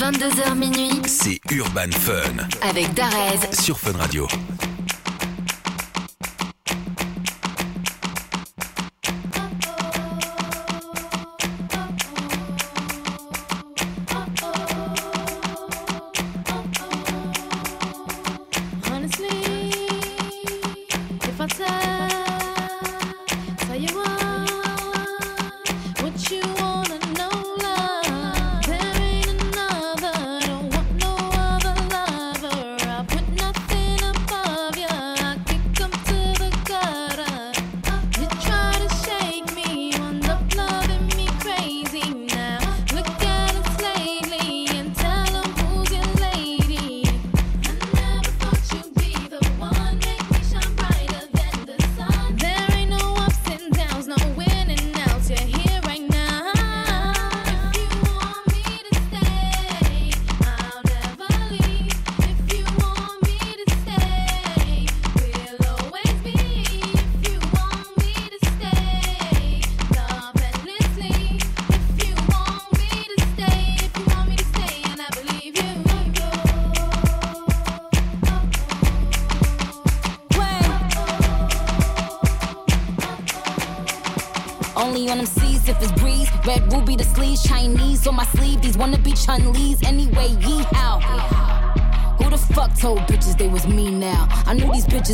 [0.00, 2.22] 22h minuit, c'est Urban Fun.
[2.66, 3.52] Avec Darez.
[3.52, 4.26] Sur Fun Radio.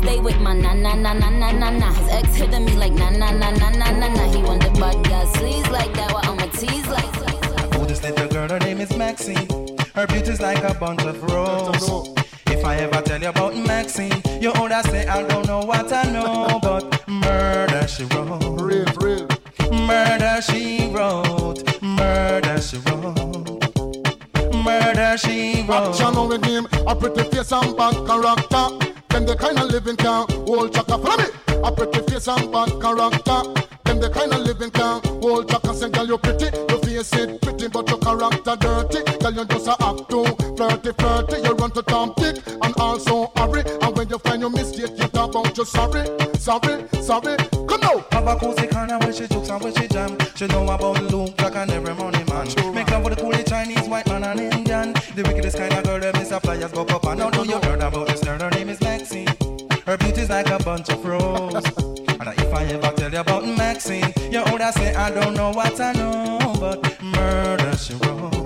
[0.00, 1.92] I stay with my na na na na na na na.
[1.92, 4.22] His ex hitting me like na na na na na na na.
[4.32, 6.12] He want the bad girl sleeves like that.
[6.12, 7.74] While I'ma tease like.
[7.74, 9.46] Oh, this little girl, her name is Maxine.
[9.94, 12.14] Her beauty's like a bunch of roses.
[12.46, 16.04] If I ever tell you about Maxine, you older say I don't know what I
[16.04, 18.58] know, but murder she wrote.
[18.58, 19.28] Real, real.
[19.70, 21.82] Murder she wrote.
[21.82, 24.54] Murder she wrote.
[24.54, 26.00] Murder she wrote.
[26.00, 28.99] Action with him, a pretty face and bad character.
[29.10, 30.98] Them the kind of living can hold chaka.
[30.98, 31.24] Follow me.
[31.62, 33.42] A pretty face and bad character.
[33.84, 35.74] Them the kind of living can hold chaka.
[35.74, 36.46] Say, girl, you pretty.
[36.68, 39.18] Your face it pretty, but your character dirty.
[39.18, 40.24] Girl, you just a act too
[40.56, 41.36] flirty, flirty.
[41.42, 43.62] You run to Tom Dick and also hurry.
[43.82, 46.06] And when you find your mistake, you talk about you sorry,
[46.38, 47.36] sorry, sorry.
[47.68, 48.04] Come now.
[48.12, 50.16] Have a cozy corner where she jokes and where she jam.
[50.36, 52.48] She know about Luke like an every money man.
[52.48, 54.92] Sure, Make love with the coolest Chinese, white man and Indian.
[55.14, 57.04] The wickedest kind of girl, is a flyers go pop.
[57.06, 58.09] And now do you heard about
[59.90, 61.64] Her beauty's like a bunch of roses.
[61.66, 65.80] and if I ever tell you about Maxine, you older say I don't know what
[65.80, 68.40] I know, but murder she wrote.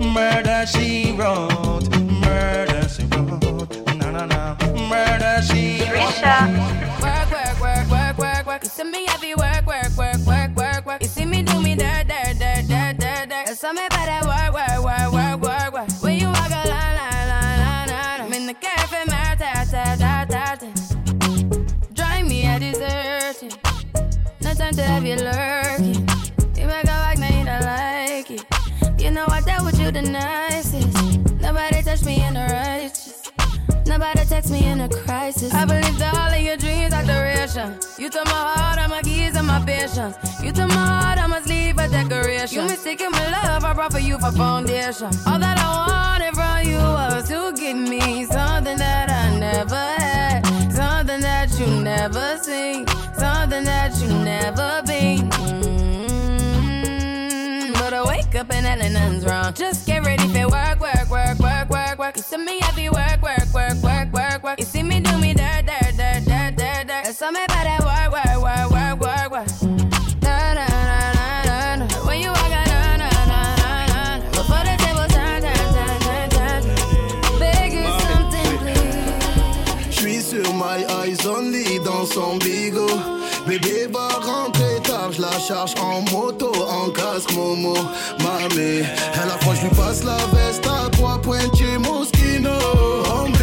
[0.00, 1.90] Murder she wrote.
[2.00, 3.86] Murder she wrote.
[3.98, 4.56] Na na na.
[4.88, 6.22] Murder she wrote.
[7.02, 8.62] Work, work, work, work, work, work.
[8.62, 11.02] You see me heavy work, work, work, work, work, work.
[11.02, 13.48] You see me do me dirt, dirt, dirt, dirt, dirt, dirt.
[13.48, 13.86] You saw me
[25.18, 26.08] you lurking.
[26.56, 28.44] You make a like, now you don't like it.
[29.00, 31.40] You know I dealt with you the nicest.
[31.40, 33.30] Nobody touched me in the righteous.
[33.86, 35.52] Nobody text me in a crisis.
[35.52, 37.78] I believe that all of your dreams are duration.
[37.98, 40.16] You took my heart, all my keys, and my patience.
[40.42, 41.43] You took my heart, must leave
[41.84, 42.62] a decoration.
[42.62, 45.10] You mistaken my love, I brought for you for foundation.
[45.26, 50.42] All that I wanted from you was to give me something that I never had,
[50.72, 52.86] something that you never seen,
[53.16, 55.28] something that you never been.
[55.30, 55.74] Mm-hmm.
[57.74, 59.52] But I wake up and nothing's wrong.
[59.52, 62.16] Just get ready for work, work, work, work, work, work.
[62.16, 64.58] You see me heavy work, work, work, work, work, work.
[64.58, 65.93] You see me do me dirt, dirt,
[85.46, 87.74] charge en moto, en casque, Momo,
[88.22, 88.82] mamé.
[89.14, 92.50] Elle approche, lui passe la veste à trois pointiers, Moschino.
[93.12, 93.38] Hombre,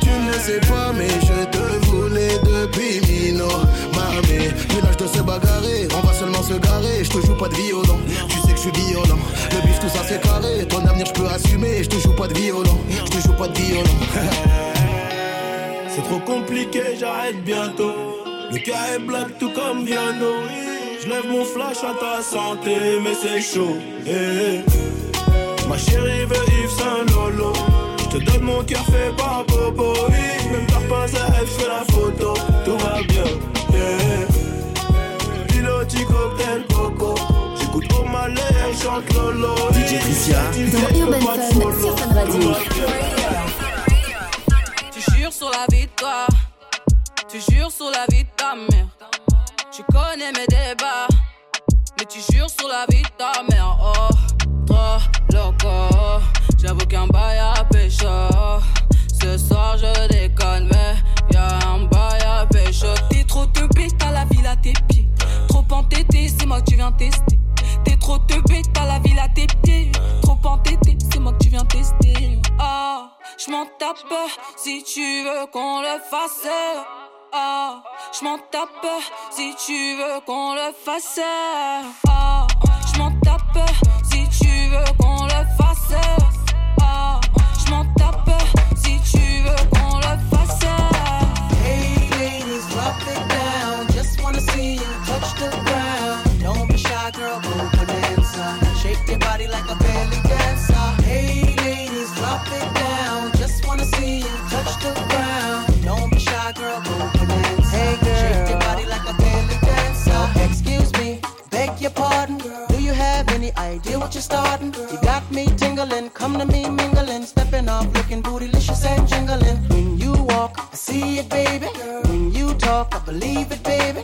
[0.00, 3.48] tu ne sais pas, mais je te voulais depuis Mino,
[3.94, 4.50] mamé.
[4.70, 7.04] Mais l'âge de se bagarrer, on va seulement se garer.
[7.04, 9.18] Je te joue pas de violon, tu sais que je suis violent.
[9.50, 10.66] Le bif, tout ça c'est carré.
[10.68, 11.82] Ton avenir, je peux assumer.
[11.82, 13.84] Je te joue pas de violon, je te joue pas de violon.
[15.94, 17.92] C'est trop compliqué, j'arrête bientôt.
[18.50, 20.32] Le cas est black tout comme Viano.
[21.02, 23.76] Je lève mon flash à ta santé, mais c'est chaud.
[24.06, 25.68] Eh, eh.
[25.68, 27.52] Ma chérie veut Yves Saint Lolo.
[27.98, 29.94] Je te donne mon cœur fait par Bobo.
[30.52, 32.34] Même t'as pas à elle, fais la photo.
[32.64, 33.24] Tout va bien.
[33.72, 34.26] Yeah.
[35.48, 37.14] Piloti cocktail coco.
[37.58, 39.56] J'écoute au malais, elle chante Lolo.
[39.72, 40.42] DJ Tricia.
[40.52, 42.52] Dans Urban Fun sur Fun Radio.
[44.92, 46.26] Tu jures sur la vie de toi.
[47.28, 48.86] Tu jures sur la vie de ta mère.
[49.74, 51.08] Tu connais mes débats.
[51.98, 53.78] Mais tu jures sur la vie de ta mère.
[53.80, 54.14] Oh,
[54.66, 54.98] trop
[55.32, 56.22] loco.
[56.58, 58.06] J'avoue qu'un bail à pécho.
[59.18, 60.96] Ce soir je déconne, mais
[61.32, 62.88] y'a un bail à pécho.
[63.08, 65.08] T'es trop te bête à la ville à tes pieds.
[65.48, 67.38] Trop entêté, c'est moi que tu viens tester.
[67.82, 69.90] T'es trop te bête à la ville à tes pieds.
[70.20, 72.42] Trop entêté, c'est moi que tu viens tester.
[72.58, 73.46] Ah, je
[73.78, 73.96] tape
[74.54, 76.46] si tu veux qu'on le fasse.
[77.34, 77.82] Ah,
[78.12, 78.86] je m'en tape
[79.30, 81.18] si tu veux qu'on le fasse.
[82.06, 82.46] Ah,
[82.92, 83.70] je m'en tape
[84.04, 86.31] si tu veux qu'on le fasse.
[114.22, 114.74] You're starting?
[114.90, 119.58] You got me tingling, come to me mingling, stepping off, looking bootylicious and jingling.
[119.68, 121.66] When you walk, I see it, baby.
[122.08, 124.02] When you talk, I believe it, baby.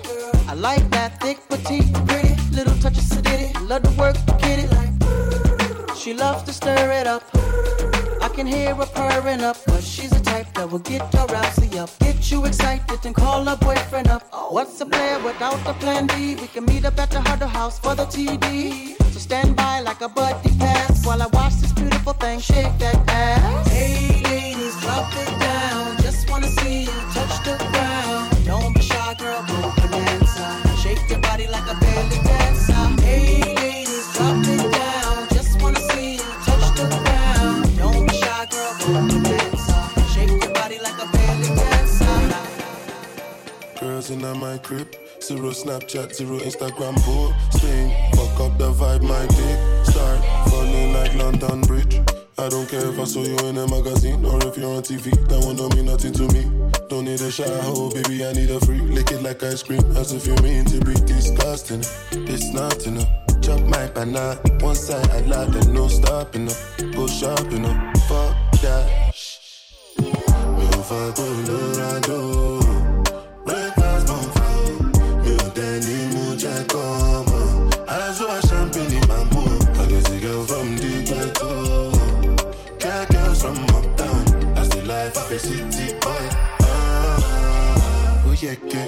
[0.49, 3.49] I like that thick, petite, pretty, little touch of sedity.
[3.69, 5.97] Love to work, get it.
[5.97, 7.23] She loves to stir it up.
[8.39, 11.91] Can hear her purring up, but she's the type that will get her rousey up.
[11.99, 14.23] Get you excited and call her boyfriend up.
[14.51, 16.37] What's a player without a plan B?
[16.37, 18.95] We can meet up at the Huddle House for the TD.
[19.13, 23.11] So stand by like a buddy pass while I watch this beautiful thing shake that
[23.11, 23.73] ass.
[23.73, 25.97] Hey ladies, drop it down.
[25.97, 26.88] Just wanna see
[44.59, 44.95] crib.
[45.21, 47.91] Zero Snapchat, zero Instagram posting.
[48.15, 49.87] Fuck up the vibe, my dick.
[49.87, 52.01] Start falling like London Bridge.
[52.39, 55.11] I don't care if I saw you in a magazine or if you're on TV.
[55.29, 56.45] That one don't mean nothing to me.
[56.89, 58.25] Don't need a shower, baby.
[58.25, 58.81] I need a free.
[58.81, 61.83] Lick it like ice cream, as if you mean to be disgusting.
[62.13, 63.09] It's not enough.
[63.43, 66.57] Chop my banana, one side I lie, then no stopping up.
[66.95, 69.15] Go shopping up, fuck that.
[69.99, 72.09] Me over Colorado.
[72.09, 72.48] Breakfast
[85.43, 86.27] the life of a city boy.
[86.63, 88.87] Ah, ó yẹ kẹ́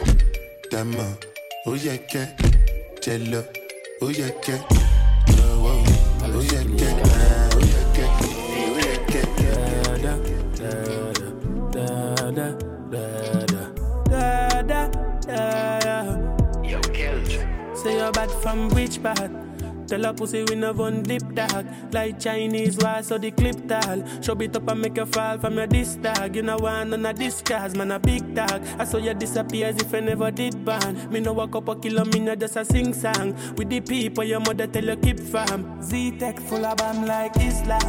[0.70, 1.08] dàmọ́.
[1.66, 2.26] Ó yẹ kẹ́
[3.02, 3.42] jẹ lọ.
[4.02, 4.58] Ó yẹ kẹ́
[5.36, 5.74] lọ́wọ́.
[6.22, 8.06] Ó yẹ kẹ́ ah, ó yẹ kẹ́
[8.66, 9.24] ó yẹ kẹ́.
[9.40, 9.62] da
[10.04, 10.14] da
[10.58, 10.72] da
[11.74, 11.86] da
[12.34, 12.48] da da
[14.58, 14.88] da
[15.80, 15.96] da
[17.74, 19.30] Say you're bad from which part?
[19.90, 21.66] Tell a pussy we no one dip dog.
[21.92, 24.04] Like Chinese wall so the clip tall.
[24.22, 27.04] Show it up and make you fall from your disc dog You know one on
[27.06, 28.62] a disguise man a big dog.
[28.78, 31.74] I saw you disappear as if I never did ban Me no walk up a
[31.74, 33.34] kilo me no just a sing song.
[33.56, 35.82] With the people your mother tell you keep farm.
[35.82, 37.82] Z-Tech full of bomb like Islam.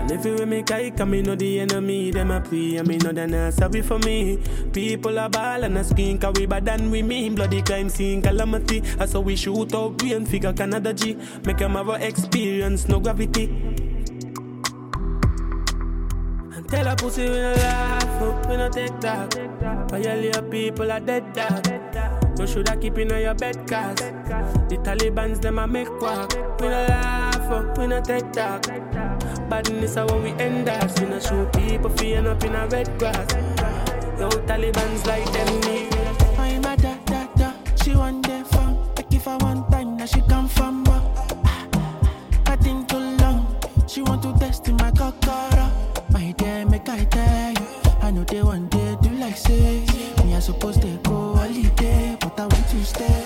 [0.00, 2.78] And if you with me kike me know the enemy Them a pray.
[2.78, 4.38] And me know they not sorry for me.
[4.72, 7.36] People a ball and a skin Cause we bad than we mean.
[7.36, 8.82] Bloody crime scene calamity.
[8.98, 12.88] I saw we shoot out we and figure Canada G Make them have a experience
[12.88, 13.44] no gravity.
[16.56, 19.34] And Tell a pussy we no laugh up, we no take talk
[19.90, 21.66] Violate people are dead dog?
[22.38, 26.86] You shoulda keep in your bed cause The Taliban's them a make walk We no
[26.88, 28.62] laugh up, we no take talk
[29.48, 30.98] Badness are what we end up.
[30.98, 33.32] We no show people feeling up in a red grass.
[34.18, 35.88] Yo Taliban's like them me
[36.38, 37.52] I'm a da da da
[37.82, 40.85] She want their phone Like if I want time now she come from,
[43.96, 45.72] She want to test in my cockara.
[46.10, 47.66] My dear, make I tell you.
[48.02, 49.86] I know they want to do like say.
[50.22, 53.25] Me, I supposed to go holiday, but I want to stay.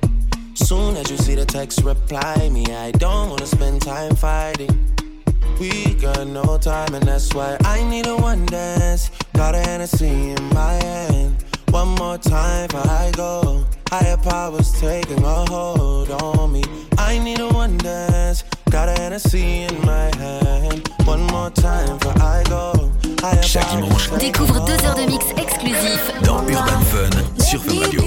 [0.71, 2.63] Soon as you see the text, reply me.
[2.73, 4.71] I don't wanna spend time fighting.
[5.59, 9.11] We got no time, and that's why I need a one dance.
[9.33, 11.43] Got a Hennessy in my hand.
[11.71, 13.65] One more time before I go.
[13.89, 16.63] Higher powers taking a hold on me.
[16.97, 18.45] I need a one dance.
[18.69, 20.89] Got a Hennessy in my hand.
[21.03, 22.89] One more time before I go.
[23.19, 28.01] Higher Chaque dimanche, Découvre deux heures de mix exclusifs dans Urban Fun sur Fun Radio.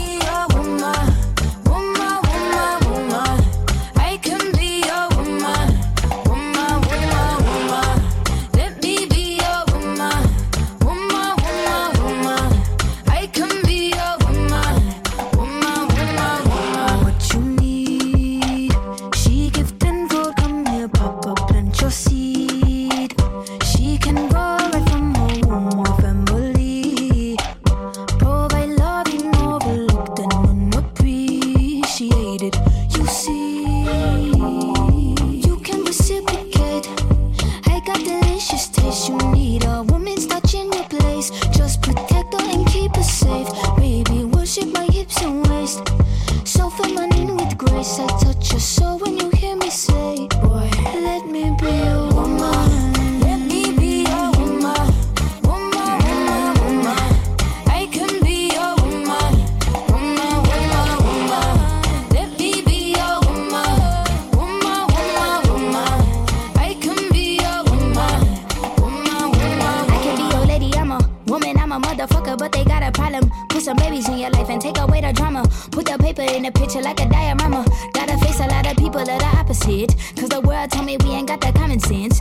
[73.95, 75.49] In your life and take away the drama.
[75.71, 77.65] Put the paper in the picture like a diorama.
[77.93, 79.95] Gotta face a lot of people that are opposite.
[80.17, 82.21] Cause the world told me we ain't got that common sense.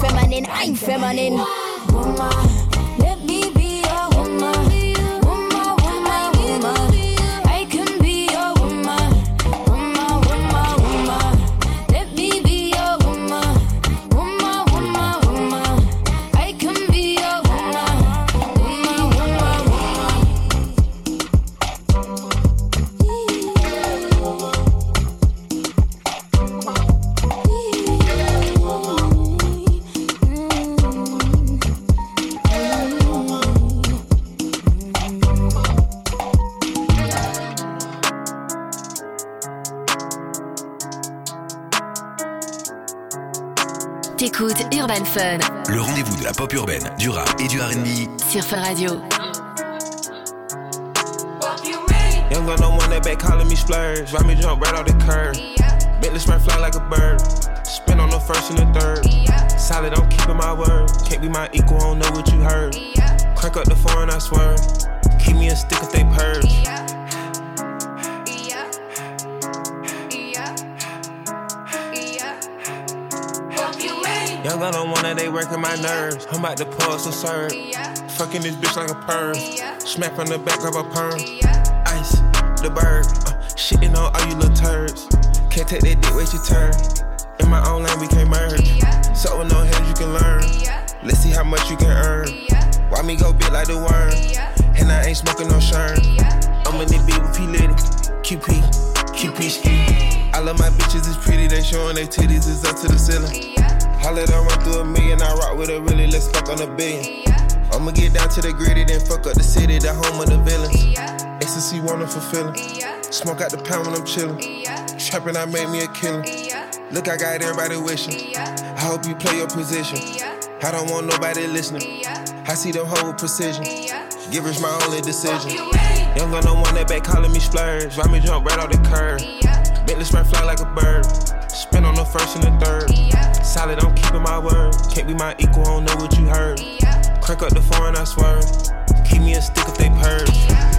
[0.00, 1.36] feminine, I'm feminine.
[1.92, 2.30] Woman,
[2.98, 4.69] let me be woman, woman,
[44.90, 45.38] Urban Fun.
[45.68, 47.86] Le rendez-vous de la pop urbaine, du rap et du RB.
[48.28, 49.00] Sur Fun Radio.
[52.32, 54.12] Young got no one that back calling me splurge.
[54.12, 55.36] Ride me jump right off the curb.
[55.36, 55.78] Yeah.
[56.00, 57.20] Bentley sprint fly like a bird.
[57.64, 59.06] Spin on the first and the third.
[59.06, 59.46] Yeah.
[59.56, 60.90] Solid, I'm keeping my word.
[61.08, 62.74] Can't be my equal, I don't know what you heard.
[62.74, 63.16] Yeah.
[63.42, 64.56] Up the foreign, I swear.
[65.20, 66.44] Keep me a stick if they purge.
[66.64, 66.99] Yeah.
[74.60, 76.26] Young, I don't wanna, they working my nerves.
[76.30, 77.50] I'm about to pull some serve.
[78.12, 79.56] Fucking this bitch like a.
[79.56, 79.78] Yeah.
[79.78, 81.16] Smack on the back of a perm.
[81.86, 82.20] Ice,
[82.60, 83.06] the bird.
[83.24, 85.08] Uh, shitting on all you little turds.
[85.48, 86.76] Can't take that dick, wait your turn.
[87.40, 88.68] In my own lane, we can't merge.
[89.16, 90.44] So with no head, you can learn.
[91.04, 92.28] Let's see how much you can earn.
[92.90, 94.12] Why me go big like the worm?
[94.76, 95.96] And I ain't smoking no shern.
[96.68, 97.72] I'm in the beat with P Litty.
[98.28, 98.60] QP,
[99.16, 100.30] QP ski.
[100.34, 101.46] I love my bitches, it's pretty.
[101.46, 103.59] They showing their titties, it's up to the ceiling.
[104.20, 106.66] Let her run through a million, I rock with a really, let's fuck on a
[106.66, 107.22] billion.
[107.24, 107.70] Yeah.
[107.72, 110.36] I'ma get down to the gritty, then fuck up the city, the home of the
[110.38, 110.84] villains.
[110.84, 111.38] Yeah.
[111.40, 112.54] Ecstasy, wonderful feeling.
[112.74, 113.00] Yeah.
[113.02, 114.64] Smoke out the pound when I'm chillin'.
[114.64, 114.84] Yeah.
[114.98, 116.22] Trapping, I made me a killer.
[116.26, 116.70] Yeah.
[116.90, 118.32] Look, I got everybody wishing.
[118.32, 118.74] Yeah.
[118.76, 119.98] I hope you play your position.
[120.02, 120.38] Yeah.
[120.60, 122.02] I don't want nobody listening.
[122.02, 122.44] Yeah.
[122.46, 123.64] I see them hold with precision.
[123.64, 124.10] Yeah.
[124.30, 125.50] Givers my only decision.
[126.18, 127.96] Young gun, no one that back calling me splurge.
[127.96, 129.22] Ride me jump right off the curb.
[129.22, 129.62] Yeah.
[129.86, 131.06] Bentley spread fly like a bird.
[131.80, 132.90] Spin on the first and the third.
[132.94, 133.32] Yeah.
[133.40, 134.74] Solid, I'm keeping my word.
[134.92, 136.60] Can't be my equal, I don't know what you heard.
[136.60, 137.00] Yeah.
[137.22, 138.40] Crack up the foreign, I swear.
[139.08, 140.28] Keep me a stick if they purge.
[140.28, 140.69] Yeah.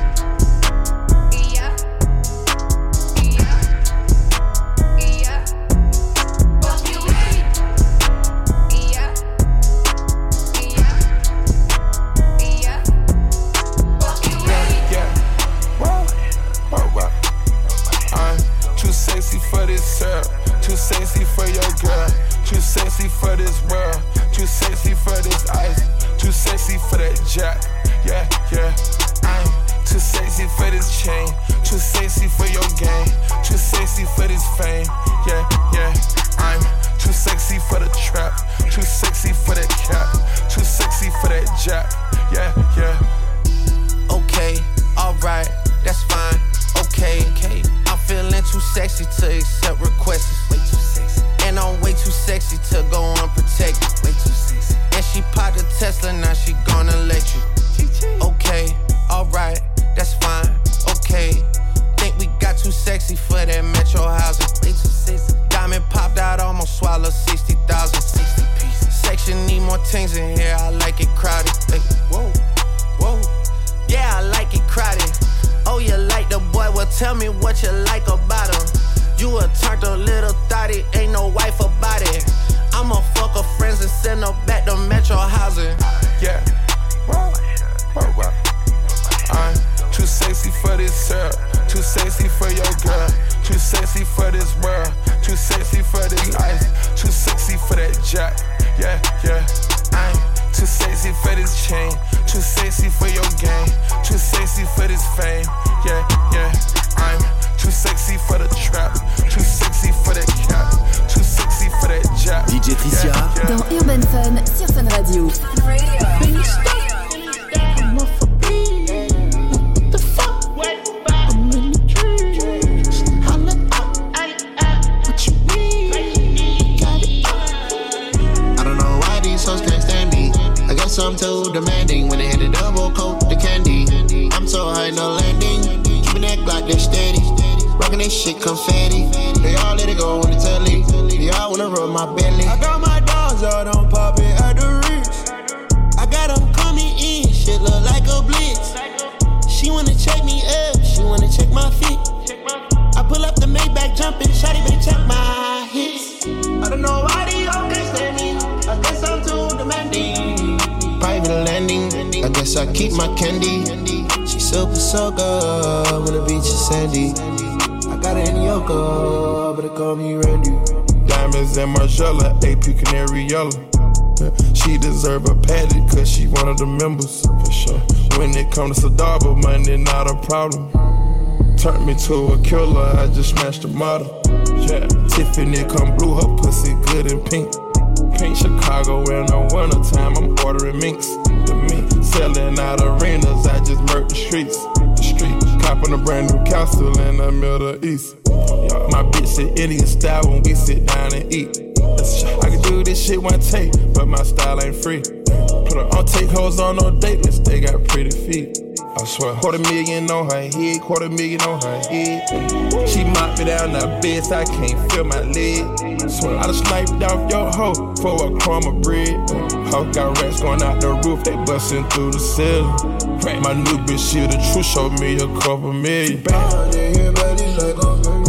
[42.31, 42.60] Yeah.
[162.57, 163.63] I I keep my candy.
[164.27, 167.11] She super so good when the beach is sandy.
[167.89, 170.51] I got it in Yoko, but they call me Randy.
[171.07, 173.51] Diamonds and Margiela, AP Canary Yellow.
[174.53, 177.21] She deserve a patty cause she one of the members.
[177.21, 177.79] For sure.
[178.19, 180.69] When it comes to Sadaba, money not a problem.
[181.57, 184.21] Turned me to a killer, I just smashed the model.
[184.67, 184.87] Yeah.
[185.07, 187.53] Tiffany come blue, her pussy good and pink
[188.21, 188.37] pink.
[188.37, 191.17] Chicago in the wintertime, I'm ordering minks.
[192.11, 194.57] Selling out arenas, I just murked the streets.
[194.75, 198.15] The street, copping a brand new castle in the Middle East.
[198.91, 201.57] My bitch sit Indian style when we sit down and eat.
[202.43, 205.01] I can do this shit one take, but my style ain't free.
[205.01, 208.57] Put her on take hoes on no date they got pretty feet.
[208.97, 212.27] I swear, quarter million on her head, quarter million on her head.
[212.89, 216.09] She mopped me down the bed I can't feel my leg.
[216.09, 219.15] Swear, I just sniped off your hoe for a crumb of bread.
[219.71, 223.41] Hoe got rats going out the roof, they busting through the ceiling.
[223.41, 226.21] My new bitch, she the truth, showed me a couple million.
[226.23, 228.20] Bad, like, oh,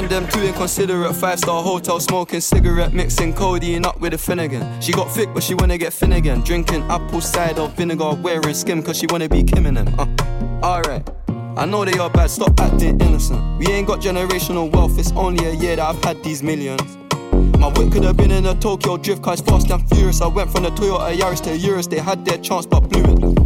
[0.00, 1.14] man them too inconsiderate.
[1.14, 4.80] Five star hotel smoking cigarette, mixing codeine up with a Finnegan.
[4.80, 6.40] She got thick, but she wanna get Finnegan.
[6.42, 9.88] Drinking apple cider vinegar, wearing skim, cause she wanna be Kim and them.
[9.98, 10.06] Uh,
[10.62, 11.08] Alright.
[11.56, 13.40] I know they are bad, stop acting innocent.
[13.58, 16.98] We ain't got generational wealth, it's only a year that I've had these millions.
[17.58, 20.20] My whip could have been in a Tokyo drift car, it's fast and furious.
[20.20, 23.45] I went from the Toyota Yaris to Urus, they had their chance but blew it.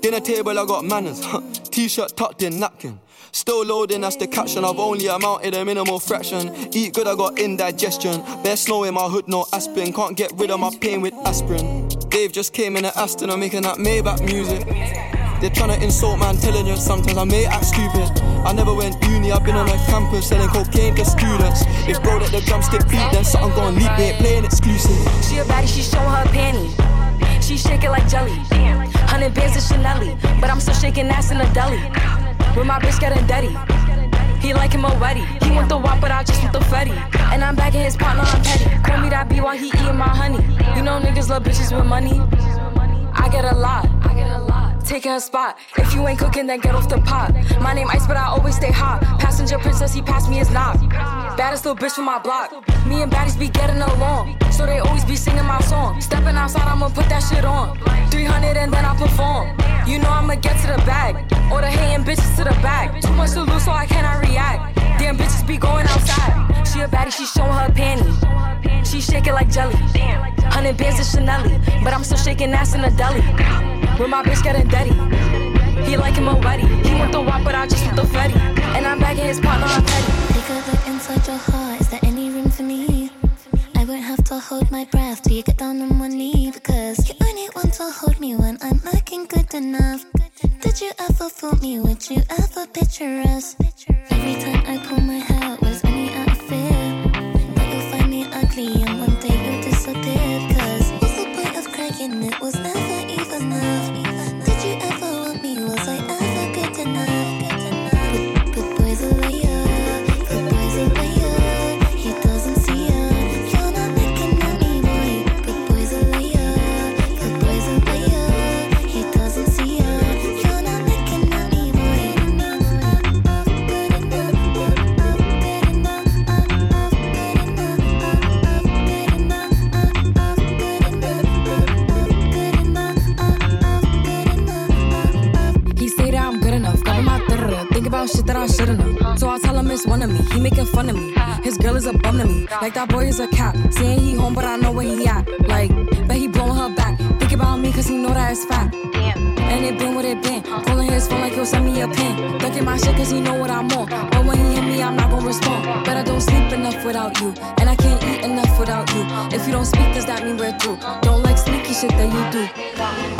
[0.00, 1.20] Dinner table, I got manners.
[1.70, 2.98] T-shirt tucked in napkin.
[3.32, 4.64] Still loading, that's the caption.
[4.64, 6.52] I've only amounted a minimal fraction.
[6.72, 8.22] Eat good, I got indigestion.
[8.42, 9.92] Bare snow in my hood, no aspirin.
[9.92, 11.88] Can't get rid of my pain with aspirin.
[12.08, 14.66] Dave just came in an Aston, I'm making that Maybach music.
[15.40, 16.84] They're trying to insult my intelligence.
[16.84, 18.20] Sometimes I may act stupid.
[18.44, 21.62] I never went uni, I've been on a campus selling cocaine to students.
[21.86, 23.90] If bro let the drumstick beat, then something gon' leak.
[23.96, 24.96] They ain't playing exclusive.
[25.24, 27.46] She a baddie, she showing her panties.
[27.46, 28.32] She shake it like jelly.
[29.10, 31.82] Hundred bands of Chanel, but I'm still shaking ass in a deli.
[32.56, 33.52] With my bitch getting dirty.
[34.40, 35.22] He like him already.
[35.44, 36.96] He want the wop, but I just want the fetty.
[37.32, 38.64] And I'm back in his partner, I'm petty.
[38.86, 40.42] Call me that B while he eating my honey.
[40.76, 42.20] You know niggas love bitches with money.
[43.12, 43.86] I get a lot.
[44.02, 44.70] I get a lot.
[45.20, 45.56] Spot.
[45.76, 47.32] If you ain't cooking, then get off the pot.
[47.60, 49.02] My name Ice, but I always stay hot.
[49.20, 50.80] Passenger princess, he passed me his knock.
[51.36, 52.52] Baddest little bitch from my block.
[52.86, 54.36] Me and baddies be getting along.
[54.60, 56.02] So they always be singing my song.
[56.02, 57.78] Stepping outside, I'ma put that shit on.
[58.10, 59.56] 300 and then I perform.
[59.88, 61.16] You know I'ma get to the bag.
[61.50, 63.00] Or the hating bitches to the back.
[63.00, 64.76] Too much to lose, so I cannot react.
[64.98, 66.68] Damn bitches be going outside.
[66.68, 68.20] She a baddie, she showing her panties.
[68.86, 69.76] She shake it like jelly.
[70.52, 71.42] Hundred bands of Chanel,
[71.82, 73.22] but I'm still shaking ass in the deli.
[73.98, 74.92] With my bitch getting dirty.
[75.88, 76.66] He like him already.
[76.86, 78.36] He want the wop, but I just want the fetty.
[78.76, 80.12] And I'm back in his partner, I'm petty.
[80.34, 81.80] Take a look inside your heart.
[81.80, 82.99] Is there any room for me?
[83.90, 87.16] Won't have to hold my breath till you get down on one knee because you
[87.26, 90.06] only want to hold me when I'm looking good enough.
[90.60, 91.80] Did you ever fool me?
[91.80, 93.56] Would you ever picture us?
[94.10, 96.70] Every time I pull my hair, was only out of fear
[97.56, 98.89] that you'll find me ugly
[138.10, 139.16] shit that I should've known.
[139.18, 140.18] So I tell him it's one of me.
[140.32, 141.14] He making fun of me.
[141.42, 142.46] His girl is a bum to me.
[142.60, 143.56] Like that boy is a cap.
[143.70, 145.28] Saying he home, but I know where he at.
[145.46, 145.70] Like,
[146.06, 146.98] bet he blowing her back.
[147.18, 148.74] Think about me, cause he know that it's fat.
[148.74, 150.42] And it been what it been.
[150.42, 152.38] Pulling his phone like he'll send me a pin.
[152.38, 153.88] Ducking my shit cause he know what I'm on.
[154.10, 155.84] But when he hit me, I'm not gonna respond.
[155.84, 157.34] But I don't sleep enough without you.
[157.58, 159.04] And I can't eat enough without you.
[159.36, 160.78] If you don't speak, does that mean we're through?
[161.02, 162.22] Don't like sneaky shit that you
[163.16, 163.19] do.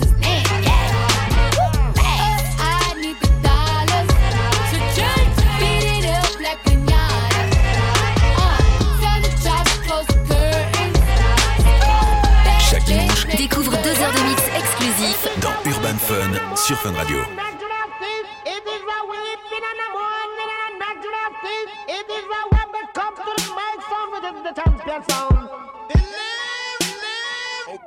[16.07, 17.17] Fun sur Fun Radio.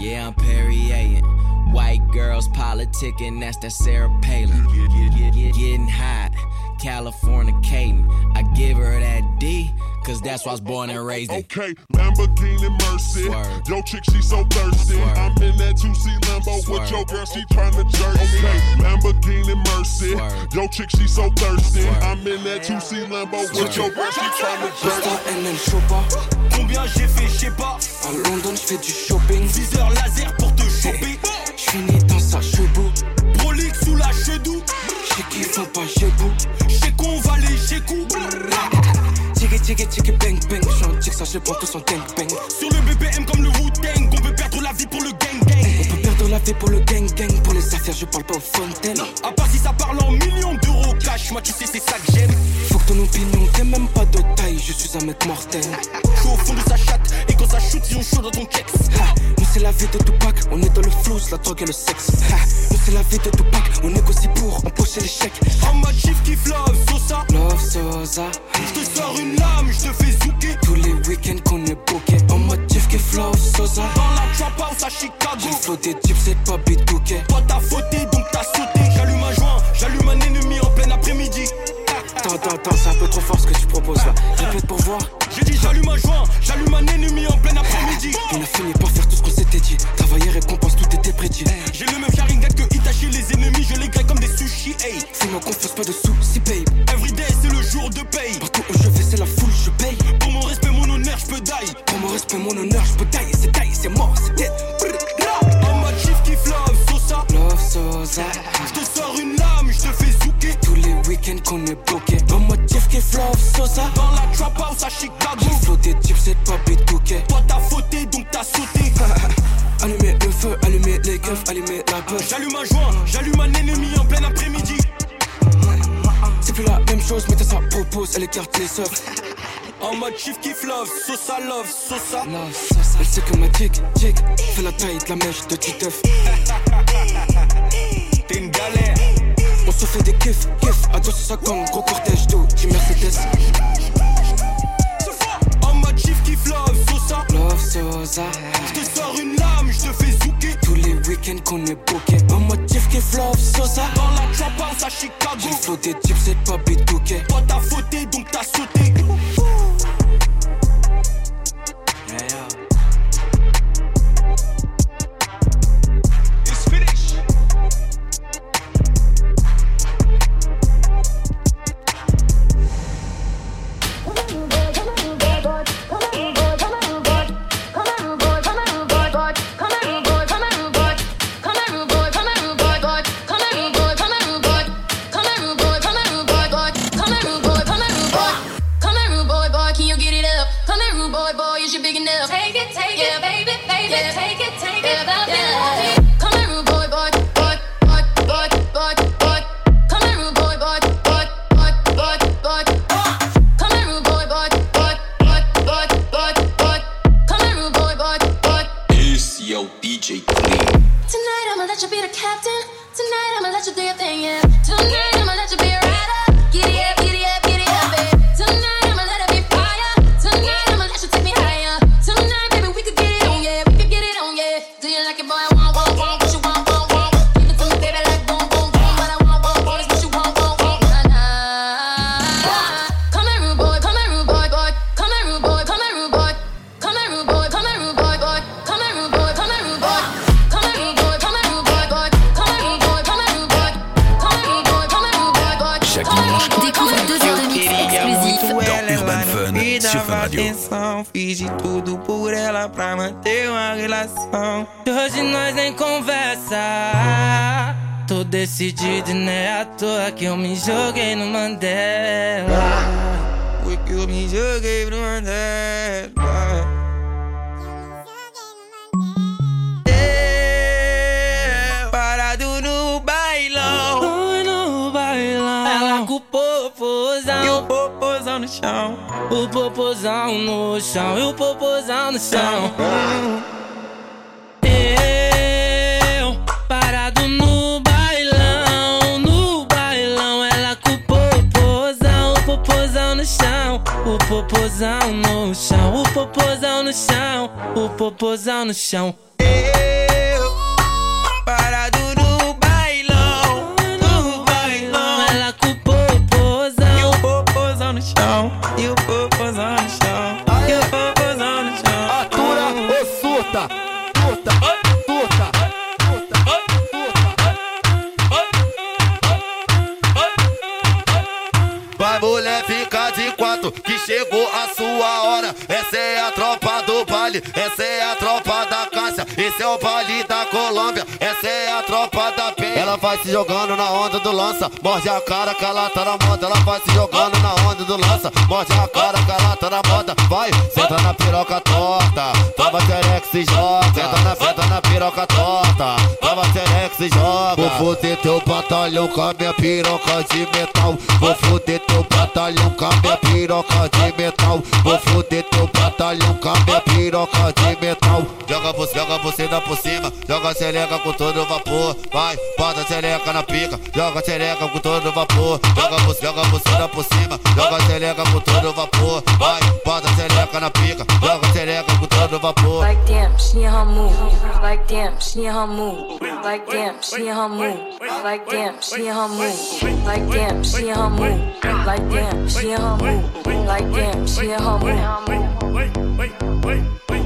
[0.00, 1.20] yeah, I'm Perrier.
[1.72, 4.66] White girls politicking, that's that Sarah Palin.
[5.52, 6.30] Getting hot,
[6.80, 8.08] California Caden.
[8.34, 9.70] I give her that D,
[10.04, 11.38] cause that's why I was born and raised in.
[11.40, 13.24] Okay, Lamborghini Mercy.
[13.68, 15.00] Yo, chick, she so thirsty.
[15.00, 18.14] I'm in that 2C Lambo with your girl, she tryna jerk.
[18.16, 20.10] Okay, Lamborghini Mercy.
[20.54, 21.86] Yo, chick, she so thirsty.
[22.02, 25.04] I'm in that 2C Lambo with your girl, she tryna jerk.
[25.26, 26.02] NN Chopa.
[26.54, 27.78] Combien j'ai fait, je sais pas.
[28.04, 29.42] À London, je fais du shopping.
[29.46, 31.18] Viseur laser pour te choper.
[31.56, 32.90] Je finis dans sa chebou.
[33.38, 34.62] Prolix sous la chedou.
[35.28, 36.30] Qu'ils font pas chebou.
[36.66, 37.56] J'sais qu'on va les
[39.64, 40.62] bang bang.
[40.70, 42.28] J'suis un tic, ça je prends tous en gang bang.
[42.48, 44.10] Sur le BPM comme le Wu-Tang.
[44.12, 45.64] On peut perdre la vie pour le gang gang.
[45.80, 47.42] On peut perdre la vie pour le gang gang.
[47.42, 49.00] Pour les affaires, je parle pas aux fontaines.
[49.22, 51.30] À part si ça parle en millions d'euros cash.
[51.32, 52.30] Moi, tu sais, c'est ça que j'aime.
[52.70, 54.58] Faut que ton opinion t'aies même pas de taille.
[54.58, 55.62] Je suis un mec mortel.
[56.16, 57.10] J'suis au fond de sa chatte.
[57.28, 58.66] Et quand ça shoot, ils ont chaud dans ton checks.
[59.38, 60.36] Nous, c'est la vie de Tupac.
[60.50, 62.08] On est dans le flou, la drogue et le sexe.
[62.30, 62.36] Ha,
[62.70, 63.62] Nous, c'est la vie de Tupac.
[63.82, 65.40] On négocie pour empocher les chèques.
[65.68, 67.24] En mode chief kiff love, Sosa.
[67.32, 68.26] Love Sosa.
[76.30, 76.89] C'est pas bitouké.
[128.30, 128.68] Écarte les.
[129.80, 132.24] En mode chief kiff love, Sosa love, Sosa.
[132.26, 132.98] Love, Sosa.
[133.00, 134.16] Elle sait que ma tic, tic,
[134.54, 136.02] fait la taille de la mèche de Titeuf.
[138.28, 138.94] T'es une galère.
[139.66, 140.76] On te fais des kiffs, kiffs.
[141.12, 143.18] Sa gang, gros cortège d'eau, j'ai Mercedes.
[145.62, 147.24] En mode chief qui love Sosa.
[147.32, 148.22] Love Sosa.
[148.66, 150.56] Je te sors une lame, je te fais zouker.
[150.62, 152.18] Tous les week-ends qu'on est booké.
[152.32, 153.82] En mode chief qui love Sosa.
[153.94, 155.48] Dans la trap house à Chicago.
[155.82, 156.99] J'ai des types, c'est pas bidouquet.
[297.10, 299.14] Chão, o popozão no chão.
[327.54, 328.16] Essa é a
[329.40, 332.74] esse é o baile da Colômbia, essa é a tropa da Penha.
[332.74, 336.26] Ela vai se jogando na onda do lança, morde a cara que ela tá na
[336.26, 336.44] moda.
[336.44, 339.80] Ela vai se jogando na onda do lança, morde a cara que ela tá na
[339.88, 340.14] moda.
[340.28, 343.94] Vai, senta na piroca torta, tava terex e joga.
[343.94, 347.56] Senta na, senta na piroca torta, tava terex e joga.
[347.56, 350.98] Vou foder teu batalhão com a minha piroca de metal.
[351.18, 354.62] Vou foder teu batalhão com a minha piroca de metal.
[354.84, 358.22] Vou foder teu batalhão com a minha piroca de metal.
[358.46, 361.96] Joga você, joga você da por cima, joga seleca com todo vapor.
[362.12, 365.58] Vai, bota seleca na pica, joga seleca com todo vapor.
[365.74, 366.42] Joga joga
[366.78, 369.22] da por cima, joga seleca com todo vapor.
[369.38, 372.80] Vai, bota seleca na pica, joga seleca com todo vapor.
[372.80, 374.14] Like damn, she in her mood.
[374.62, 376.20] Like damn, she in her mood.
[376.42, 377.78] Like damn, she in her mood.
[378.22, 379.54] Like damn, she in her mood.
[380.04, 381.40] Like damn, she in her mood.
[381.86, 383.24] Like damn, she in her mood.
[383.66, 384.90] Like damn, she her mood.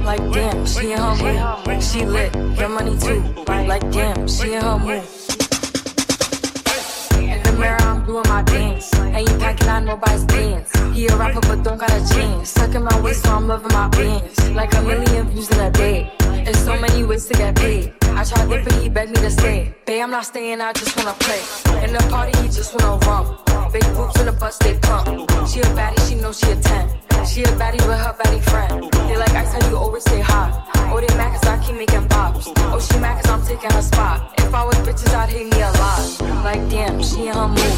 [0.05, 1.83] Like damn, she in her mood.
[1.83, 3.21] She lit, your money too.
[3.47, 5.03] Like damn, she in her mood.
[7.17, 8.93] In the mirror, I'm doing my dance.
[8.99, 10.71] Ain't you packing out nobody's dance.
[10.93, 12.51] He a rapper, but don't got a chance.
[12.51, 14.49] Sucking my waist, so I'm loving my bands.
[14.51, 16.13] Like a million views in a day.
[16.19, 17.93] There's so many ways to get paid.
[18.03, 19.73] I tried to, but he begged me to stay.
[19.87, 21.41] Babe, I'm not staying, I just wanna play.
[21.83, 23.43] In the party, he just wanna romp.
[23.73, 25.07] Big boobs in the bus, they pump.
[25.49, 27.25] She a baddie, she knows she a 10.
[27.25, 28.94] She a baddie with her baddie friend
[29.45, 30.51] max how you always say hi.
[30.91, 32.51] Oh, they mad 'cause I keep making bops.
[32.73, 34.21] Oh, she mad 'cause I'm taking her spot.
[34.37, 35.99] If I was bitches, I'd hate me a lot.
[36.43, 37.77] Like, damn, she and her move.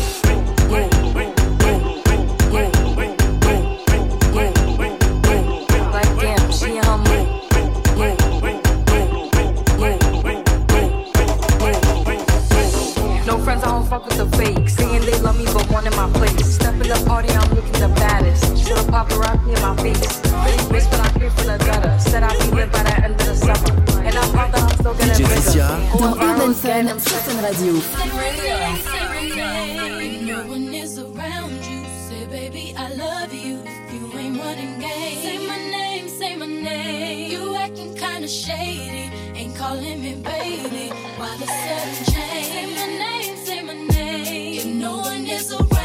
[0.71, 1.31] Yeah, yeah,
[2.53, 2.71] yeah, yeah.
[5.95, 6.67] Like, damn, she.
[13.25, 14.27] No friends, I don't fuck with the.
[14.67, 16.55] Saying they love me, but my place.
[16.55, 18.43] Stepping party, I'm looking the baddest.
[18.57, 20.21] Still a paparazzi in my face.
[20.45, 20.96] Really,
[22.19, 23.73] that I be with by the end of the summer.
[24.01, 25.13] And I'm out the hustle bigger.
[25.99, 27.73] Dans Urban Fun, Fun Radio.
[29.11, 29.45] Radio.
[30.25, 31.85] No one is around you.
[32.07, 33.61] Say, baby, I love you.
[33.93, 35.17] You ain't running game.
[35.21, 37.31] Say my name, say my name.
[37.31, 39.11] You acting kinda shady.
[39.35, 40.89] Ain't calling me baby.
[41.17, 42.47] Why the sudden change?
[42.53, 44.57] Say my name, say my name.
[44.59, 45.76] If no one is around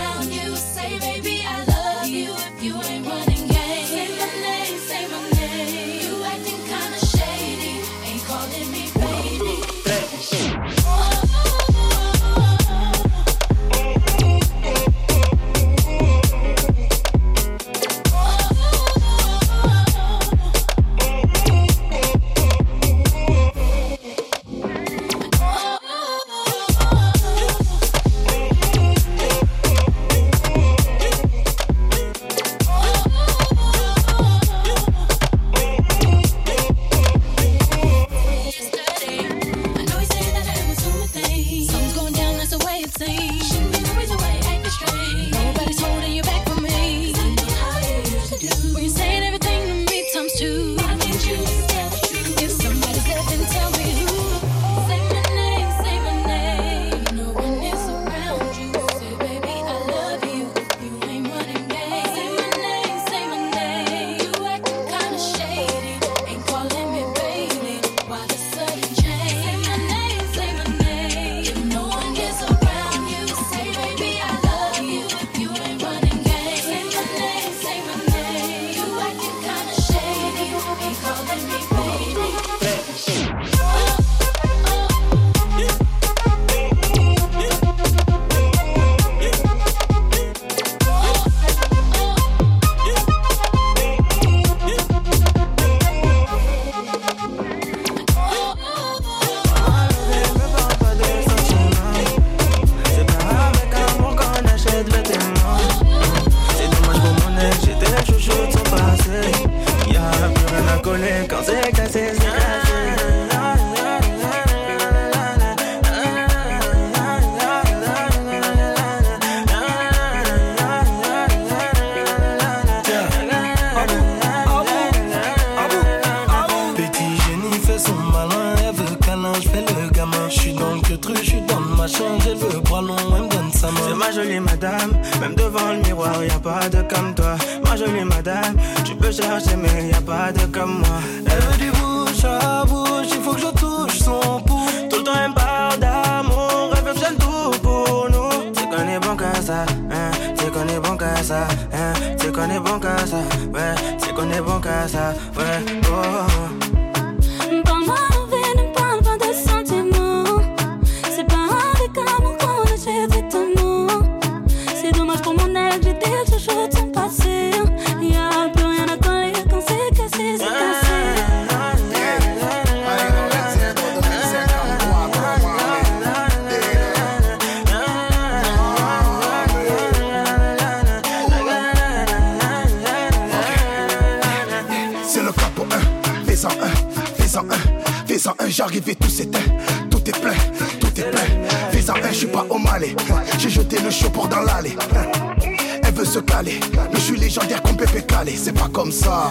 [188.53, 189.39] J'arrivais, tout s'éteint.
[189.91, 190.35] Tout est plein,
[190.79, 191.71] tout est plein.
[191.73, 192.95] Vis à hein, je suis pas au malais.
[193.39, 194.77] J'ai jeté le chaud pour dans l'allée.
[195.83, 196.61] Elle veut se caler,
[196.93, 198.35] mais je suis légendaire comme Pépé Calé.
[198.37, 199.31] C'est pas comme ça.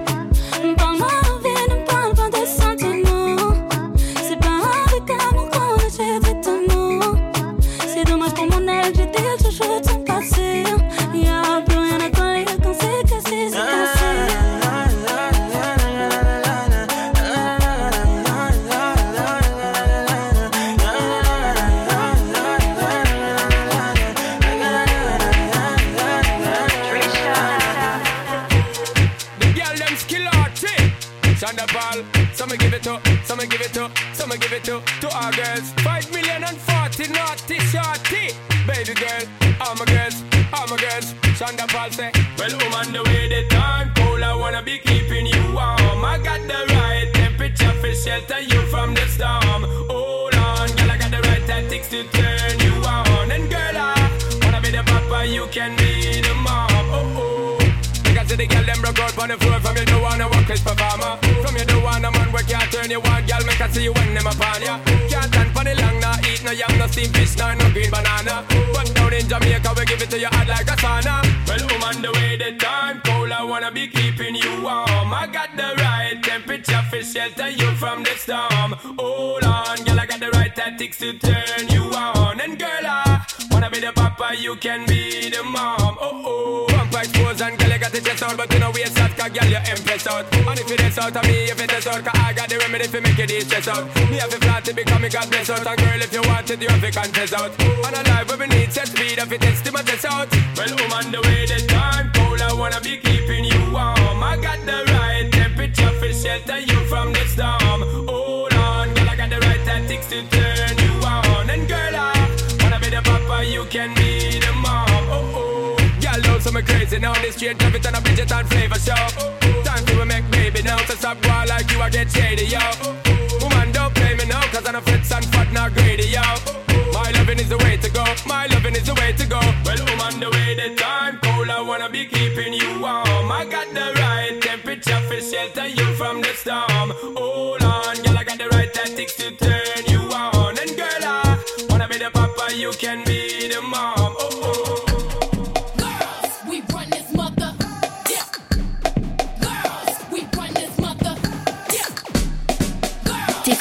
[55.51, 56.71] Can be the mom.
[56.95, 57.57] Oh oh.
[58.03, 60.61] Because the girl them broke out on the floor from you don't wanna work as
[60.63, 61.19] performer.
[61.43, 63.91] From you don't wanna man where can't turn you on, girl make I see you
[63.91, 64.79] when them upon ya.
[65.11, 67.91] Can't stand for the long, nah eat no yam, no steamed fish, nor no green
[67.91, 68.47] banana.
[68.71, 71.19] But down in Jamaica we give it to you hot like a sauna.
[71.47, 75.11] Well, woman, the way the time cold, I wanna be keeping you warm.
[75.11, 78.71] I got the right temperature for shelter you from the storm.
[78.97, 82.39] Hold on, girl, I got the right tactics to turn you on.
[82.39, 83.10] And girl, I
[83.61, 85.95] wanna be the papa, you can be the mom.
[86.01, 88.81] Oh oh, pump expose and girl, you got the chest out, but you know we
[88.85, 90.25] shot, cause girl, you impress out.
[90.33, 92.57] And if it is out of me, if it is out, cause I got the
[92.57, 93.85] remedy for make it stress out.
[94.09, 96.49] Me have a flat to become a god bless out, and girl, if you want
[96.49, 97.51] it, you have to confess out.
[97.61, 100.27] And a life where we need set speed, if it is to my test out.
[100.57, 104.23] Well, woman, the way the time cold, I wanna be keeping you warm.
[104.25, 107.81] I got the right temperature for shelter you from the storm.
[108.09, 111.49] Hold on, girl, I got the right tactics to turn you on.
[111.49, 112.00] And girl,
[113.03, 114.87] papa, you can be the mom.
[115.09, 117.13] Oh oh, girl, know some crazy now.
[117.21, 118.93] This straight traffic and a Bridget and flavor show.
[118.97, 119.63] Oh, oh.
[119.63, 122.59] Time to make baby now, so stop boy like you, I get shady, yo.
[122.59, 126.21] Oh, woman, don't play me now, cause I'm a fritz and fat, not greedy, yo.
[126.93, 129.39] My loving is the way to go, my loving is the way to go.
[129.65, 133.31] Well, woman, the way the time cold, I wanna be keeping you warm.
[133.31, 136.91] I got the right temperature for shelter you from the storm.
[137.15, 139.50] Hold on, girl, I got the right tactics to turn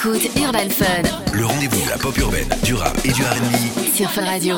[0.03, 3.95] T'écoutes Urban Fun Le rendez-vous de la pop urbaine, du rap et du R&B.
[3.95, 4.57] sur Fun Radio.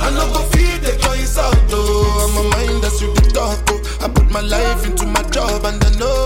[0.00, 2.24] I no go feed the girl insult, oh.
[2.24, 4.04] I'm a mind that's the talk, oh.
[4.04, 6.21] I put my life into my job and I know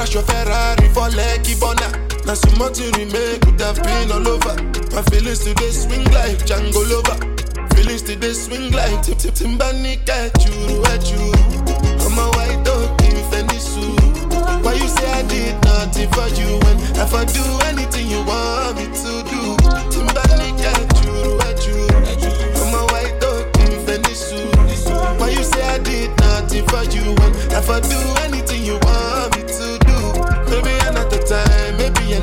[0.00, 1.88] crash your Ferrari for Lucky Bona.
[2.24, 4.56] Now some more to remake could have been all over.
[4.96, 7.20] My feelings today swing like Django Lover.
[7.74, 10.56] Feelings today swing like Tip Tip Timbani at you.
[12.00, 13.84] I'm a white dog in Fenisu.
[14.64, 18.78] Why you say I did nothing for you when if I do anything you want
[18.78, 19.42] me to do?
[19.92, 21.12] Timbani at you.
[22.56, 24.48] I'm a white dog in Fenisu.
[25.20, 29.09] Why you say I did nothing for you when if I do anything you want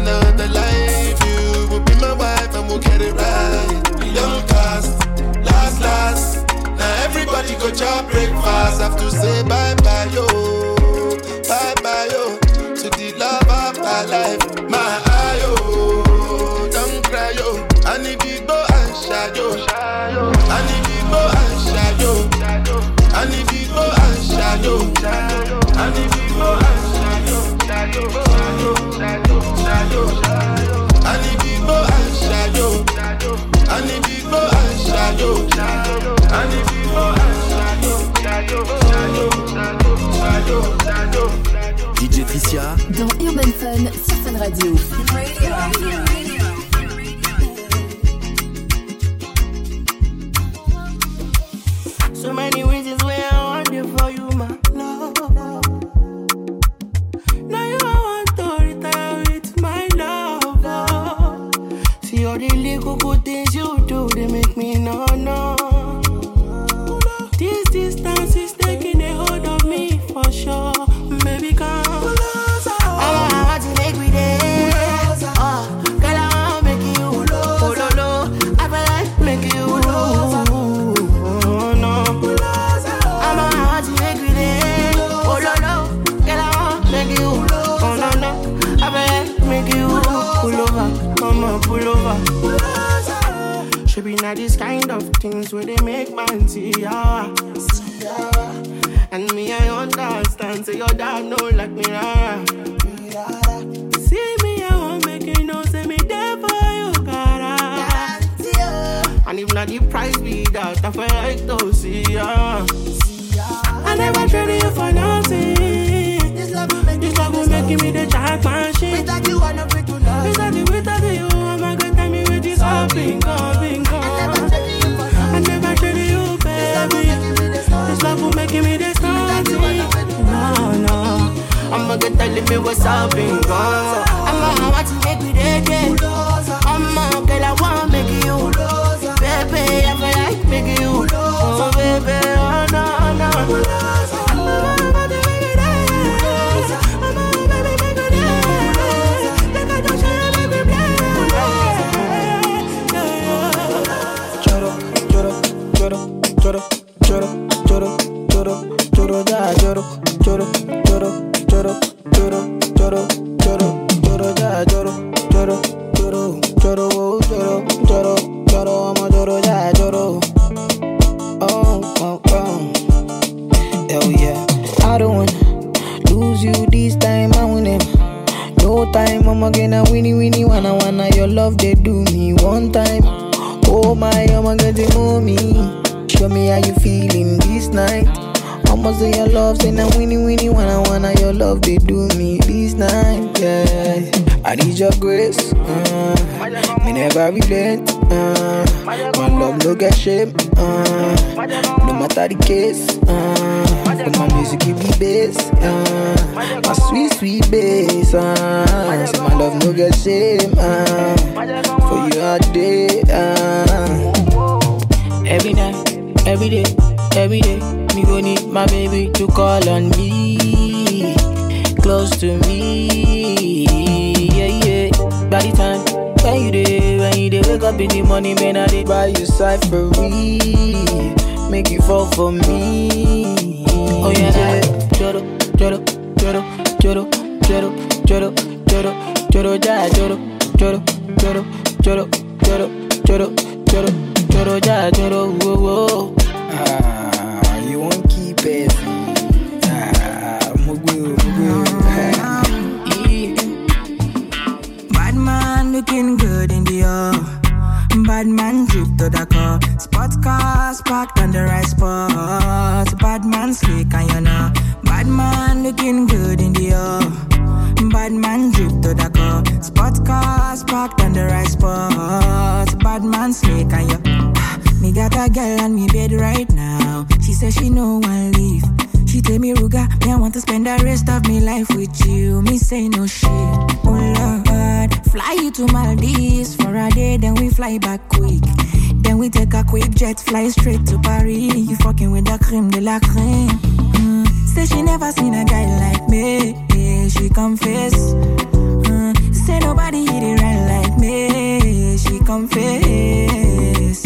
[0.08, 1.20] another life.
[1.26, 3.84] You will be my wife and we'll get it right.
[4.06, 4.98] Young cast,
[5.46, 6.48] last, last.
[6.78, 8.82] Now everybody go chop breakfast.
[8.82, 10.26] Have to say bye bye, yo.
[11.48, 12.38] Bye bye, yo.
[12.76, 14.42] To the love of my life.
[14.70, 16.72] My ayo.
[16.72, 17.68] Don't cry, yo.
[17.86, 19.56] I need to go and shadow.
[19.70, 22.16] I need to go and shadow.
[23.14, 24.78] I need to go and shadow.
[25.76, 27.42] I need to go and shadow.
[27.68, 28.47] Shadow,
[43.86, 46.07] Sur Fun Radio.
[94.28, 97.34] Not this kind of things where they make man see ya.
[99.10, 100.66] And me, I understand.
[100.66, 101.86] Say your dad know like me.
[101.88, 102.44] ah.
[104.04, 105.64] See me, I won't make you know.
[105.64, 108.28] Say me there for you, gotta.
[109.30, 112.66] And if not the price be that, I feel like to see ya.
[113.86, 115.56] I never traded you for nothing.
[116.36, 118.92] This love will make, this love will make me the jack machine.
[118.92, 119.67] Without you, I'm not
[132.50, 134.10] me what's up in God.
[134.10, 134.97] I'm, I'm,
[258.28, 259.58] Bad man drip to the car.
[259.80, 263.00] Sports cars parked on the right spot.
[263.00, 264.52] Bad man slick and you know.
[264.84, 267.90] Bad man looking good in the air.
[267.90, 269.46] Bad man drip to the car.
[269.64, 272.78] Sports cars parked on the right spot.
[272.84, 274.00] Bad man slick and you.
[274.82, 277.08] Me got a girl on me bed right now.
[277.22, 278.64] She says she no one leave.
[279.08, 282.06] She tell me, Ruga, me I want to spend the rest of me life with
[282.06, 282.42] you.
[282.42, 283.30] Me say no shit.
[283.30, 284.44] Oh
[285.12, 288.42] Fly you to Maldives for a day, then we fly back quick.
[288.96, 291.56] Then we take a quick jet, fly straight to Paris.
[291.56, 293.50] You fucking with the creme de la creme.
[293.50, 294.28] Mm.
[294.54, 296.54] Say she never seen a guy like me.
[296.76, 297.94] Yeah, she confess.
[298.14, 299.36] Mm.
[299.36, 301.98] Say nobody hit it right like me.
[301.98, 304.04] She confess.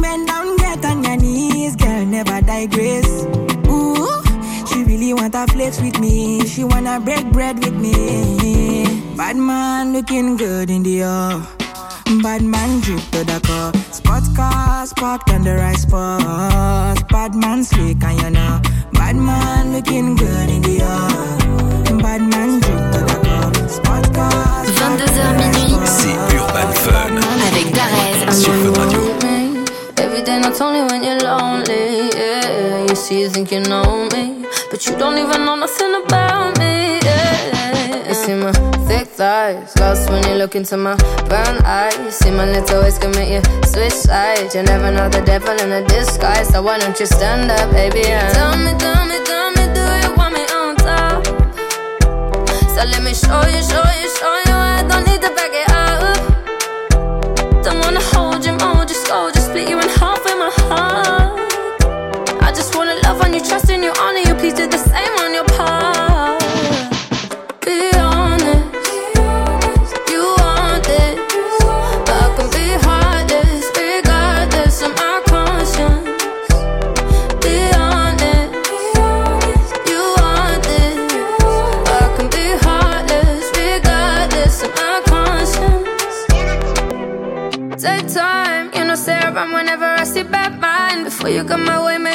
[0.00, 3.07] Bend down, get on your knees, girl, never digress.
[5.28, 6.46] Ooh, she wanna flex with me.
[6.46, 8.86] She wanna break bread with me.
[9.16, 11.42] Bad man looking good in the air.
[12.22, 13.72] Bad man drip to the car.
[13.92, 17.06] Sports cars parked on the right spot.
[17.10, 18.60] Bad man slick and you know.
[18.92, 21.98] Bad man looking good in the air.
[21.98, 23.68] Bad man drip to the car.
[23.68, 24.68] Sports cars.
[24.80, 25.86] 22h minuit.
[25.86, 27.20] C'est Urban Fun.
[27.48, 28.32] Avec Darez.
[28.32, 29.02] Sur Fun Radio.
[29.98, 32.86] Every day not only when you're lonely, yeah.
[32.88, 34.46] You see, you think you know me,
[34.78, 38.08] but you don't even know nothing about me, yeah.
[38.08, 38.52] You see my
[38.86, 40.94] thick thighs, lost when you look into my
[41.26, 42.16] brown eyes.
[42.16, 44.54] See my little ways make you switch sides.
[44.54, 48.06] You never know the devil in a disguise, so why don't you stand up, baby?
[48.06, 51.26] And tell me, tell me, tell me, do you want me on top?
[52.74, 54.54] So let me show you, show you, show you.
[54.54, 56.22] I don't need to back it up.
[57.64, 61.07] Don't wanna hold you, mold you, scold you, split you in half with my heart.
[63.28, 64.34] On you, trust in you, honor you.
[64.34, 66.07] Please do the same on your part.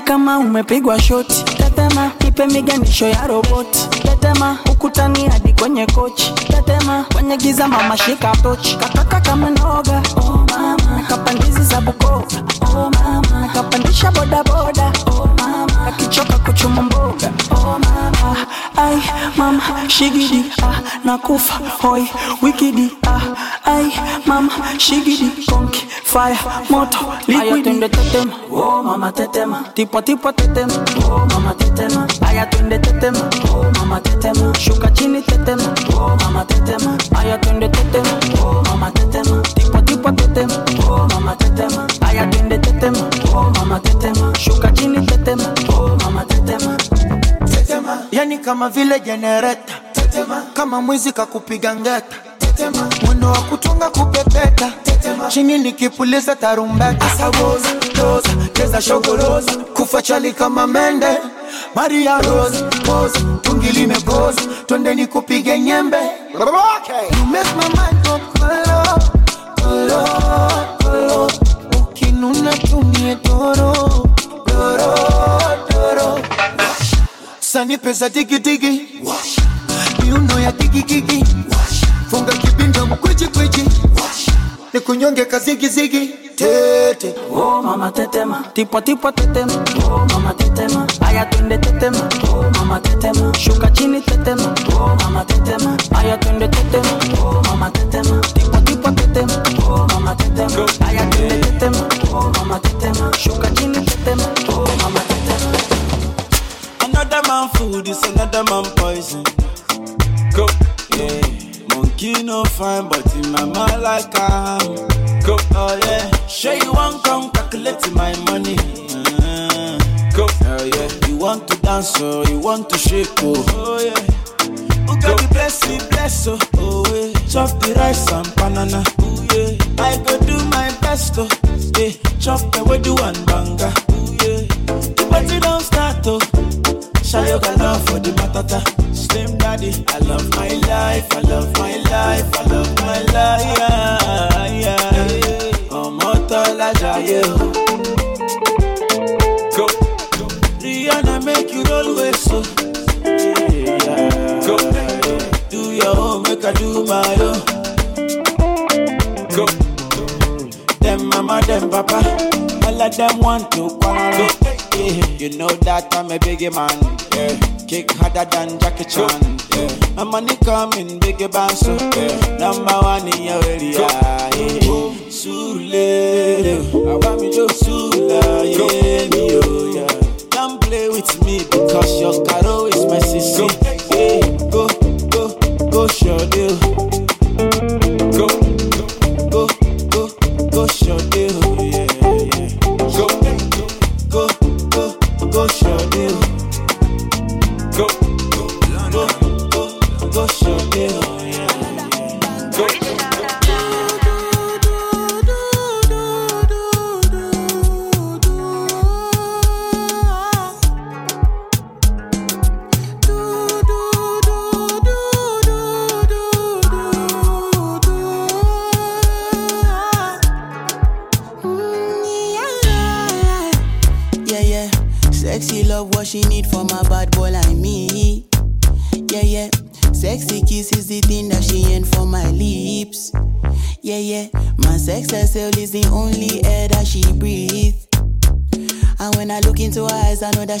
[0.00, 1.44] Tetema, yani kama umepigwa shoti.
[1.44, 3.88] Tetema, ipe miganisho ya roboti.
[4.02, 6.32] Tetema, ukutani hadi kwenye kochi.
[6.34, 8.76] Tetema, kwenye giza mama shika tochi.
[8.76, 10.96] Kataka kama noga, oh mama.
[10.96, 12.26] Nakapandizi za Bukoba,
[12.74, 13.40] oh mama.
[13.40, 15.66] Nakapandisha boda boda, oh mama.
[15.84, 17.32] Kakichoka kuchuma mboga.
[19.30, 22.04] Ai mama, shigidi, ah, nakufa, hoi,
[22.42, 23.20] wikidi, ah.
[23.64, 23.92] Ai
[24.26, 26.36] mama, shigidi, konki, fire,
[26.70, 27.62] moto, liquidi.
[27.62, 29.64] Twende tetema, oh mama tetema.
[29.74, 30.72] Tipo tipo tetema,
[31.06, 32.06] oh mama tetema.
[32.28, 34.54] Aya twende tetema, oh mama tetema.
[34.58, 35.62] Shuka chini tetema,
[35.96, 35.99] oh
[48.70, 52.16] vile jenereta tetema, kama mwizi kakupiga ngeta.
[52.38, 54.72] Tetema, mwendo wa kutunga kupepeta.
[54.82, 57.06] Tetema, chini nikipuliza tarumbeta.
[57.06, 61.18] Asawoza doza cheza shogoloza kufa chali kama mende.
[61.74, 65.96] Maria Rose pose tungi limekoza twende nikupige nyembe.
[66.34, 67.18] Okay.
[67.18, 69.00] You make my mind go kolo
[69.62, 70.08] kolo
[70.82, 71.30] kolo.
[71.80, 73.74] Ukinuna tumie doro
[74.46, 75.49] doro doro
[77.52, 78.88] sani pesa digi digi
[80.04, 81.24] miuno ya digi digi
[82.10, 83.64] funga kibinda mkwichi kwichi
[84.72, 89.52] nikunyonge kazigizigi tete Oh mama tetema, tipo tipo tetema.
[89.84, 91.98] Oh mama tetema, aya twende tetema.
[92.32, 94.54] Oh mama tetema, shuka chini tetema.
[94.74, 96.90] Oh mama tetema, aya twende tetema.
[97.22, 99.42] Oh mama tetema, tipo tipo tetema.
[99.68, 101.88] Oh mama tetema, aya twende tetema.
[102.12, 104.24] Oh mama tetema, shuka chini tetema.
[104.48, 105.09] Oh mama tetema.
[107.00, 109.24] Another man food is another man poison.
[110.36, 110.46] Go,
[110.96, 111.20] yeah.
[111.74, 114.76] Monkey no fine, but in my mind like I'm.
[115.24, 116.10] Go, oh yeah.
[116.26, 118.56] Sure you want come calculate my money.
[118.58, 119.78] Uh,
[120.14, 121.08] go, oh yeah.
[121.08, 124.86] You want to dance or you want to shake oh, oh yeah.
[124.86, 127.12] Who got the blessing, bless oh, oh yeah.
[127.28, 129.82] Chop the rice and banana, oh yeah.
[129.82, 131.28] I go do my best oh,
[131.80, 131.92] yeah.
[132.20, 134.46] Chop the do and banga, oh yeah.
[134.96, 136.39] The party don't start oh.
[137.12, 138.60] Love for the matata.
[138.94, 143.58] Slim daddy, I love my life, I love my life, I love my life.
[143.58, 145.70] Yeah, yeah.
[145.80, 147.20] Ọmọ tọ́lá jayé.
[149.56, 149.66] Go.
[150.62, 152.38] Rihanna make you roll with so.
[153.04, 154.46] Yeah.
[154.46, 154.56] Go.
[155.50, 157.40] Do your own, make I do my own.
[159.36, 159.44] Go.
[160.82, 161.98] Them mama, them papa,
[162.66, 164.28] all of them want to quarrel.
[164.80, 165.06] Yeah.
[165.18, 166.72] You know that I'm a biggie man.
[167.12, 167.36] Yeah.
[167.66, 169.38] Kick harder than Jackie Chan.
[169.52, 169.94] Yeah.
[169.94, 172.38] My money coming, biggie band so yeah.
[172.38, 173.78] Number one in your area.
[173.78, 174.70] Yeah.
[175.10, 175.76] Sule,
[176.72, 180.28] I want me to Sula, yeah, me, oh, yeah.
[180.30, 182.24] Don't play with me because your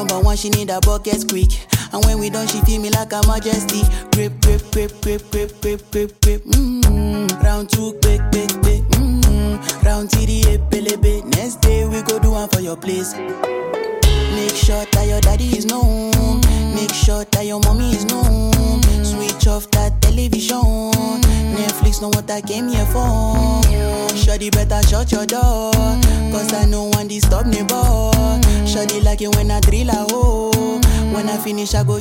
[0.00, 1.52] number one, she need a bucket quick.
[1.92, 3.82] And when we done, she feel me like a majesty.
[4.12, 6.44] Grip, grip, grip, grip, grip, grip, grip, grip.
[6.44, 7.44] Mm-hmm.
[7.44, 8.82] Round two, quick, quick, quick.
[8.96, 9.86] Mm-hmm.
[9.86, 11.24] Round three, pelebe.
[11.36, 13.14] Next day we go do one for your place.
[14.40, 16.40] Make sure that your daddy is known.
[16.74, 18.82] Make sure that your mommy is known.
[19.04, 20.56] Switch off that television.
[21.52, 23.60] Netflix know what I came here for.
[24.16, 25.72] Shorty better shut your door.
[26.32, 28.10] Cause I know one disturb neighbor.
[28.66, 30.80] Shorty like it when I drill a hole.
[31.12, 32.00] When I finish, I go.